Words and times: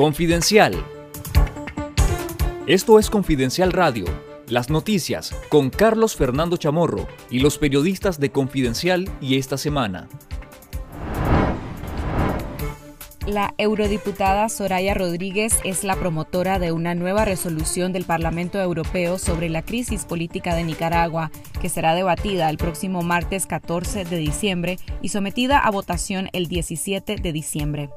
Confidencial. 0.00 0.82
Esto 2.66 2.98
es 2.98 3.10
Confidencial 3.10 3.70
Radio, 3.70 4.06
las 4.48 4.70
noticias 4.70 5.36
con 5.50 5.68
Carlos 5.68 6.16
Fernando 6.16 6.56
Chamorro 6.56 7.06
y 7.30 7.40
los 7.40 7.58
periodistas 7.58 8.18
de 8.18 8.32
Confidencial 8.32 9.10
y 9.20 9.36
esta 9.36 9.58
semana. 9.58 10.08
La 13.26 13.52
eurodiputada 13.58 14.48
Soraya 14.48 14.94
Rodríguez 14.94 15.60
es 15.64 15.84
la 15.84 15.96
promotora 15.96 16.58
de 16.58 16.72
una 16.72 16.94
nueva 16.94 17.26
resolución 17.26 17.92
del 17.92 18.06
Parlamento 18.06 18.58
Europeo 18.58 19.18
sobre 19.18 19.50
la 19.50 19.60
crisis 19.60 20.06
política 20.06 20.54
de 20.54 20.64
Nicaragua, 20.64 21.30
que 21.60 21.68
será 21.68 21.94
debatida 21.94 22.48
el 22.48 22.56
próximo 22.56 23.02
martes 23.02 23.44
14 23.44 24.06
de 24.06 24.16
diciembre 24.16 24.78
y 25.02 25.10
sometida 25.10 25.58
a 25.58 25.70
votación 25.70 26.30
el 26.32 26.46
17 26.46 27.16
de 27.16 27.32
diciembre. 27.34 27.90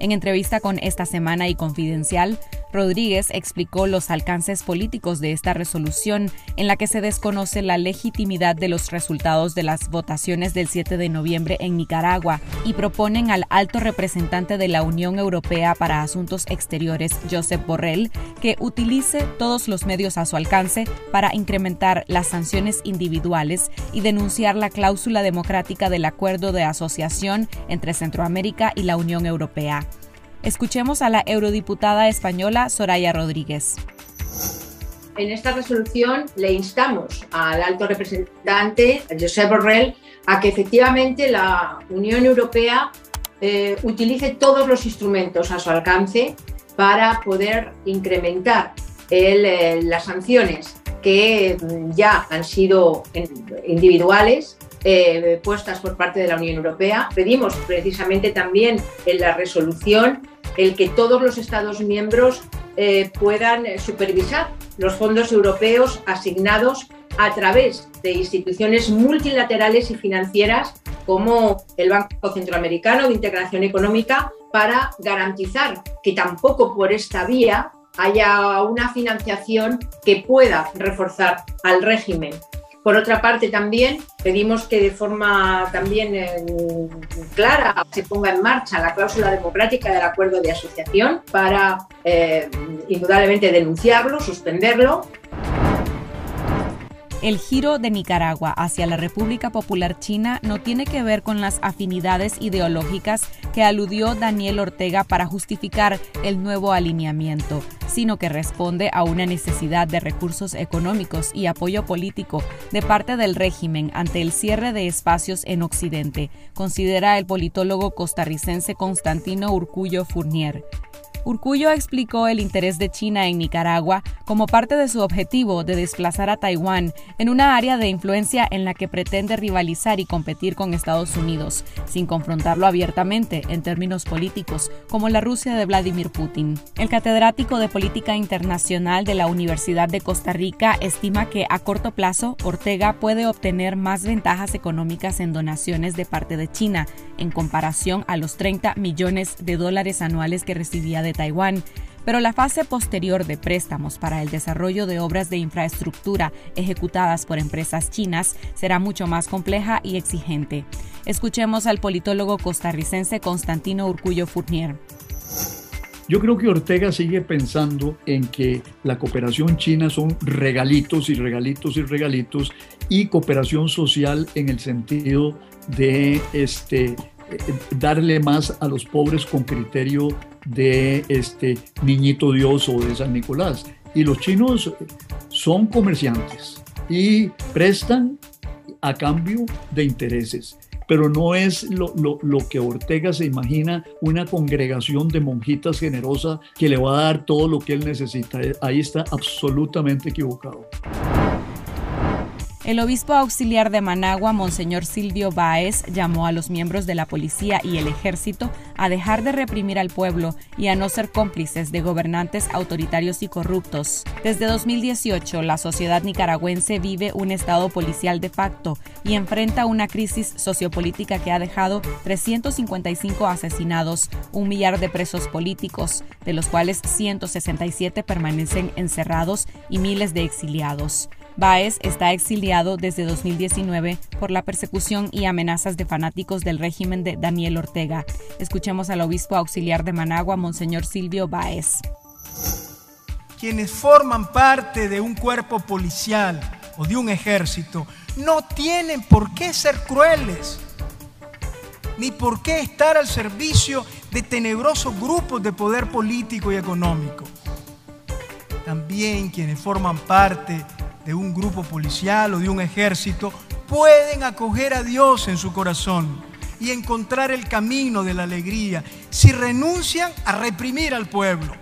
En 0.00 0.12
entrevista 0.12 0.60
con 0.60 0.78
Esta 0.78 1.04
Semana 1.04 1.48
y 1.48 1.54
Confidencial, 1.54 2.38
Rodríguez 2.72 3.28
explicó 3.30 3.86
los 3.86 4.10
alcances 4.10 4.62
políticos 4.62 5.20
de 5.20 5.32
esta 5.32 5.54
resolución 5.54 6.30
en 6.56 6.66
la 6.66 6.76
que 6.76 6.86
se 6.86 7.00
desconoce 7.00 7.62
la 7.62 7.78
legitimidad 7.78 8.56
de 8.56 8.68
los 8.68 8.90
resultados 8.90 9.54
de 9.54 9.62
las 9.62 9.90
votaciones 9.90 10.54
del 10.54 10.68
7 10.68 10.96
de 10.96 11.08
noviembre 11.08 11.56
en 11.60 11.76
Nicaragua 11.76 12.40
y 12.64 12.74
proponen 12.74 13.30
al 13.30 13.44
alto 13.50 13.80
representante 13.80 14.58
de 14.58 14.68
la 14.68 14.82
Unión 14.82 15.18
Europea 15.18 15.74
para 15.74 16.02
Asuntos 16.02 16.46
Exteriores, 16.48 17.12
Josep 17.30 17.66
Borrell, 17.66 18.10
que 18.40 18.56
utilice 18.60 19.22
todos 19.38 19.68
los 19.68 19.86
medios 19.86 20.18
a 20.18 20.26
su 20.26 20.36
alcance 20.36 20.84
para 21.12 21.34
incrementar 21.34 22.04
las 22.08 22.28
sanciones 22.28 22.80
individuales 22.84 23.70
y 23.92 24.00
denunciar 24.00 24.56
la 24.56 24.70
cláusula 24.70 25.22
democrática 25.22 25.90
del 25.90 26.04
acuerdo 26.04 26.52
de 26.52 26.62
asociación 26.62 27.48
entre 27.68 27.94
Centroamérica 27.94 28.72
y 28.74 28.84
la 28.84 28.96
Unión 28.96 29.26
Europea. 29.26 29.86
Escuchemos 30.42 31.02
a 31.02 31.10
la 31.10 31.22
eurodiputada 31.26 32.08
española 32.08 32.70
Soraya 32.70 33.12
Rodríguez. 33.12 33.76
En 35.16 35.30
esta 35.32 35.52
resolución 35.52 36.24
le 36.36 36.52
instamos 36.52 37.26
al 37.30 37.62
alto 37.62 37.86
representante, 37.86 39.02
Josep 39.18 39.50
Borrell, 39.50 39.94
a 40.26 40.40
que 40.40 40.48
efectivamente 40.48 41.30
la 41.30 41.80
Unión 41.90 42.24
Europea 42.24 42.90
eh, 43.42 43.76
utilice 43.82 44.30
todos 44.30 44.66
los 44.66 44.86
instrumentos 44.86 45.50
a 45.50 45.58
su 45.58 45.68
alcance 45.68 46.34
para 46.74 47.20
poder 47.22 47.72
incrementar 47.84 48.72
eh, 49.10 49.80
las 49.82 50.04
sanciones 50.04 50.76
que 51.02 51.58
mm, 51.60 51.92
ya 51.92 52.26
han 52.30 52.44
sido 52.44 53.02
individuales 53.66 54.56
eh, 54.84 55.40
puestas 55.42 55.80
por 55.80 55.96
parte 55.96 56.20
de 56.20 56.28
la 56.28 56.36
Unión 56.36 56.56
Europea. 56.56 57.08
Pedimos 57.14 57.54
precisamente 57.66 58.30
también 58.30 58.82
en 59.06 59.20
la 59.20 59.34
resolución 59.34 60.26
el 60.56 60.74
que 60.74 60.88
todos 60.88 61.22
los 61.22 61.38
Estados 61.38 61.80
miembros 61.80 62.42
eh, 62.76 63.10
puedan 63.18 63.64
supervisar 63.78 64.48
los 64.78 64.94
fondos 64.94 65.32
europeos 65.32 66.00
asignados 66.06 66.88
a 67.18 67.34
través 67.34 67.88
de 68.02 68.12
instituciones 68.12 68.88
multilaterales 68.90 69.90
y 69.90 69.96
financieras 69.96 70.74
como 71.06 71.64
el 71.76 71.90
Banco 71.90 72.32
Centroamericano 72.32 73.08
de 73.08 73.14
Integración 73.14 73.64
Económica 73.64 74.32
para 74.52 74.90
garantizar 74.98 75.82
que 76.02 76.12
tampoco 76.12 76.74
por 76.74 76.92
esta 76.92 77.26
vía 77.26 77.72
haya 77.98 78.62
una 78.62 78.92
financiación 78.92 79.78
que 80.04 80.24
pueda 80.26 80.70
reforzar 80.74 81.44
al 81.62 81.82
régimen 81.82 82.32
por 82.82 82.96
otra 82.96 83.20
parte, 83.20 83.48
también 83.48 83.98
pedimos 84.22 84.64
que 84.64 84.80
de 84.80 84.90
forma 84.90 85.68
también 85.70 86.14
eh, 86.14 86.44
clara 87.34 87.74
se 87.90 88.02
ponga 88.04 88.30
en 88.30 88.40
marcha 88.40 88.80
la 88.80 88.94
cláusula 88.94 89.30
democrática 89.30 89.92
del 89.92 90.02
acuerdo 90.02 90.40
de 90.40 90.52
asociación 90.52 91.20
para 91.30 91.86
eh, 92.04 92.48
indudablemente 92.88 93.52
denunciarlo, 93.52 94.18
suspenderlo 94.20 95.02
el 97.22 97.38
giro 97.38 97.78
de 97.78 97.90
Nicaragua 97.90 98.50
hacia 98.50 98.86
la 98.86 98.96
República 98.96 99.50
Popular 99.50 99.98
China 99.98 100.40
no 100.42 100.60
tiene 100.60 100.86
que 100.86 101.02
ver 101.02 101.22
con 101.22 101.40
las 101.40 101.58
afinidades 101.62 102.36
ideológicas 102.40 103.22
que 103.52 103.62
aludió 103.62 104.14
Daniel 104.14 104.58
Ortega 104.58 105.04
para 105.04 105.26
justificar 105.26 105.98
el 106.24 106.42
nuevo 106.42 106.72
alineamiento, 106.72 107.62
sino 107.88 108.16
que 108.16 108.28
responde 108.28 108.90
a 108.92 109.02
una 109.02 109.26
necesidad 109.26 109.86
de 109.86 110.00
recursos 110.00 110.54
económicos 110.54 111.30
y 111.34 111.46
apoyo 111.46 111.84
político 111.84 112.42
de 112.72 112.80
parte 112.80 113.16
del 113.16 113.34
régimen 113.34 113.90
ante 113.92 114.22
el 114.22 114.32
cierre 114.32 114.72
de 114.72 114.86
espacios 114.86 115.42
en 115.44 115.62
Occidente, 115.62 116.30
considera 116.54 117.18
el 117.18 117.26
politólogo 117.26 117.90
costarricense 117.94 118.74
Constantino 118.74 119.52
Urcullo 119.52 120.04
Fournier. 120.04 120.64
Urcullo 121.24 121.70
explicó 121.70 122.28
el 122.28 122.40
interés 122.40 122.78
de 122.78 122.88
China 122.88 123.26
en 123.26 123.38
Nicaragua 123.38 124.02
como 124.24 124.46
parte 124.46 124.76
de 124.76 124.88
su 124.88 125.00
objetivo 125.00 125.64
de 125.64 125.76
desplazar 125.76 126.30
a 126.30 126.36
Taiwán 126.36 126.92
en 127.18 127.28
una 127.28 127.56
área 127.56 127.76
de 127.76 127.88
influencia 127.88 128.46
en 128.50 128.64
la 128.64 128.74
que 128.74 128.88
pretende 128.88 129.36
rivalizar 129.36 130.00
y 130.00 130.06
competir 130.06 130.54
con 130.54 130.74
Estados 130.74 131.16
Unidos, 131.16 131.64
sin 131.86 132.06
confrontarlo 132.06 132.66
abiertamente 132.66 133.42
en 133.48 133.62
términos 133.62 134.04
políticos, 134.04 134.70
como 134.88 135.08
la 135.08 135.20
Rusia 135.20 135.54
de 135.54 135.66
Vladimir 135.66 136.10
Putin. 136.10 136.58
El 136.76 136.88
catedrático 136.88 137.58
de 137.58 137.68
Política 137.68 138.16
Internacional 138.16 139.04
de 139.04 139.14
la 139.14 139.26
Universidad 139.26 139.88
de 139.88 140.00
Costa 140.00 140.32
Rica 140.32 140.76
estima 140.80 141.28
que 141.28 141.46
a 141.48 141.58
corto 141.58 141.90
plazo 141.90 142.36
Ortega 142.44 142.94
puede 142.94 143.26
obtener 143.26 143.76
más 143.76 144.04
ventajas 144.04 144.54
económicas 144.54 145.20
en 145.20 145.32
donaciones 145.32 145.96
de 145.96 146.06
parte 146.06 146.36
de 146.36 146.48
China, 146.50 146.86
en 147.18 147.30
comparación 147.30 148.04
a 148.08 148.16
los 148.16 148.36
30 148.36 148.74
millones 148.76 149.36
de 149.40 149.56
dólares 149.56 150.02
anuales 150.02 150.44
que 150.44 150.54
recibía 150.54 151.02
de 151.02 151.09
Taiwán, 151.12 151.62
pero 152.04 152.20
la 152.20 152.32
fase 152.32 152.64
posterior 152.64 153.26
de 153.26 153.36
préstamos 153.36 153.98
para 153.98 154.22
el 154.22 154.30
desarrollo 154.30 154.86
de 154.86 155.00
obras 155.00 155.30
de 155.30 155.36
infraestructura 155.36 156.32
ejecutadas 156.56 157.26
por 157.26 157.38
empresas 157.38 157.90
chinas 157.90 158.36
será 158.54 158.78
mucho 158.78 159.06
más 159.06 159.28
compleja 159.28 159.80
y 159.82 159.96
exigente. 159.96 160.64
Escuchemos 161.06 161.66
al 161.66 161.78
politólogo 161.78 162.38
costarricense 162.38 163.20
Constantino 163.20 163.86
Urcullo 163.86 164.26
Fournier. 164.26 164.76
Yo 166.10 166.18
creo 166.18 166.36
que 166.36 166.48
Ortega 166.48 166.90
sigue 166.90 167.20
pensando 167.20 167.96
en 168.04 168.26
que 168.26 168.62
la 168.82 168.98
cooperación 168.98 169.56
china 169.56 169.88
son 169.88 170.16
regalitos 170.20 171.08
y 171.08 171.14
regalitos 171.14 171.76
y 171.76 171.82
regalitos 171.82 172.52
y 172.88 173.06
cooperación 173.06 173.68
social 173.68 174.28
en 174.34 174.48
el 174.48 174.58
sentido 174.58 175.38
de 175.68 176.20
este, 176.32 176.96
darle 177.78 178.20
más 178.20 178.56
a 178.60 178.68
los 178.68 178.84
pobres 178.84 179.26
con 179.26 179.44
criterio 179.44 180.08
de 180.46 181.04
este 181.08 181.58
niñito 181.82 182.32
Dios 182.32 182.68
o 182.68 182.80
de 182.80 182.94
San 182.94 183.12
Nicolás. 183.12 183.66
Y 183.94 184.04
los 184.04 184.18
chinos 184.20 184.72
son 185.28 185.66
comerciantes 185.66 186.62
y 186.88 187.28
prestan 187.52 188.18
a 188.80 188.94
cambio 188.94 189.46
de 189.70 189.84
intereses. 189.84 190.58
Pero 190.86 191.08
no 191.08 191.36
es 191.36 191.62
lo, 191.70 191.94
lo, 191.94 192.48
que 192.48 192.58
Ortega 192.58 193.12
se 193.12 193.24
imagina, 193.24 193.84
una 194.00 194.26
congregación 194.26 195.06
de 195.06 195.20
monjitas 195.20 195.78
generosa 195.78 196.40
que 196.56 196.68
le 196.68 196.76
va 196.76 196.98
a 196.98 197.02
dar 197.04 197.24
todo 197.24 197.46
lo 197.46 197.60
que 197.60 197.74
él 197.74 197.84
necesita. 197.84 198.40
Ahí 198.60 198.80
está 198.80 199.04
absolutamente 199.12 200.08
equivocado. 200.08 200.68
El 202.70 202.78
obispo 202.78 203.14
auxiliar 203.14 203.70
de 203.70 203.80
Managua, 203.80 204.32
Monseñor 204.32 204.86
Silvio 204.86 205.32
Báez, 205.32 205.82
llamó 205.92 206.28
a 206.28 206.30
los 206.30 206.50
miembros 206.50 206.86
de 206.86 206.94
la 206.94 207.04
policía 207.04 207.60
y 207.64 207.78
el 207.78 207.88
ejército 207.88 208.48
a 208.76 208.88
dejar 208.88 209.24
de 209.24 209.32
reprimir 209.32 209.76
al 209.76 209.88
pueblo 209.88 210.36
y 210.56 210.68
a 210.68 210.76
no 210.76 210.88
ser 210.88 211.10
cómplices 211.10 211.72
de 211.72 211.80
gobernantes 211.80 212.48
autoritarios 212.52 213.24
y 213.24 213.28
corruptos. 213.28 214.04
Desde 214.22 214.46
2018, 214.46 215.42
la 215.42 215.58
sociedad 215.58 216.04
nicaragüense 216.04 216.78
vive 216.78 217.10
un 217.12 217.32
estado 217.32 217.70
policial 217.70 218.20
de 218.20 218.28
facto 218.28 218.78
y 219.02 219.14
enfrenta 219.14 219.66
una 219.66 219.88
crisis 219.88 220.32
sociopolítica 220.36 221.18
que 221.18 221.32
ha 221.32 221.40
dejado 221.40 221.82
355 222.04 223.26
asesinados, 223.26 224.10
un 224.30 224.46
millar 224.46 224.78
de 224.78 224.88
presos 224.88 225.26
políticos, 225.26 226.04
de 226.24 226.34
los 226.34 226.46
cuales 226.46 226.80
167 226.86 228.04
permanecen 228.04 228.70
encerrados 228.76 229.48
y 229.68 229.78
miles 229.78 230.14
de 230.14 230.22
exiliados. 230.22 231.10
Baez 231.40 231.78
está 231.80 232.12
exiliado 232.12 232.76
desde 232.76 233.06
2019 233.06 233.96
por 234.20 234.30
la 234.30 234.42
persecución 234.42 235.08
y 235.10 235.24
amenazas 235.24 235.78
de 235.78 235.86
fanáticos 235.86 236.42
del 236.42 236.58
régimen 236.58 237.02
de 237.02 237.16
Daniel 237.16 237.56
Ortega. 237.56 238.04
Escuchemos 238.38 238.90
al 238.90 239.00
obispo 239.00 239.36
auxiliar 239.36 239.82
de 239.82 239.94
Managua, 239.94 240.36
Monseñor 240.36 240.84
Silvio 240.84 241.28
Baez. 241.28 241.78
Quienes 243.40 243.70
forman 243.70 244.30
parte 244.32 244.90
de 244.90 245.00
un 245.00 245.14
cuerpo 245.14 245.60
policial 245.60 246.38
o 246.76 246.84
de 246.84 246.98
un 246.98 247.08
ejército 247.08 247.86
no 248.16 248.42
tienen 248.42 249.00
por 249.02 249.32
qué 249.32 249.54
ser 249.54 249.76
crueles, 249.84 250.60
ni 251.96 252.10
por 252.10 252.42
qué 252.42 252.60
estar 252.60 252.98
al 252.98 253.06
servicio 253.06 253.86
de 254.12 254.20
tenebrosos 254.20 254.94
grupos 255.00 255.42
de 255.42 255.54
poder 255.54 255.90
político 255.90 256.52
y 256.52 256.56
económico. 256.56 257.24
También 258.66 259.30
quienes 259.30 259.58
forman 259.58 259.96
parte 259.96 260.66
de 261.04 261.14
un 261.14 261.34
grupo 261.34 261.62
policial 261.62 262.34
o 262.34 262.38
de 262.38 262.48
un 262.48 262.60
ejército 262.60 263.32
pueden 263.66 264.22
acoger 264.24 264.74
a 264.74 264.82
Dios 264.82 265.28
en 265.28 265.38
su 265.38 265.52
corazón, 265.52 266.30
y 266.60 266.70
encontrar 266.70 267.32
el 267.32 267.48
camino 267.48 268.04
de 268.04 268.14
la 268.14 268.24
alegría, 268.24 268.84
si 269.08 269.32
renuncian 269.32 270.12
a 270.24 270.38
reprimir 270.38 270.94
al 270.94 271.08
pueblo, 271.08 271.52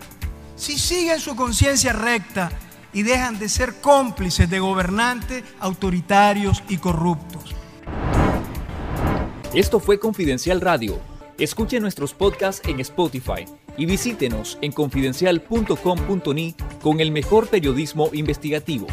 si 0.56 0.76
siguen 0.76 1.20
su 1.20 1.36
conciencia 1.36 1.92
recta 1.92 2.50
y 2.92 3.04
dejan 3.04 3.38
de 3.38 3.48
ser 3.48 3.80
cómplices 3.80 4.50
de 4.50 4.58
gobernantes 4.58 5.44
autoritarios 5.60 6.62
y 6.68 6.78
corruptos. 6.78 7.54
Esto 9.54 9.80
fue 9.80 9.98
Confidencial 9.98 10.60
Radio. 10.60 11.00
Escuche 11.38 11.78
nuestros 11.78 12.12
podcasts 12.12 12.68
en 12.68 12.80
Spotify 12.80 13.46
y 13.76 13.86
visítenos 13.86 14.58
en 14.60 14.72
confidencial.com.ni 14.72 16.54
con 16.82 17.00
el 17.00 17.12
mejor 17.12 17.46
periodismo 17.46 18.10
investigativo. 18.12 18.88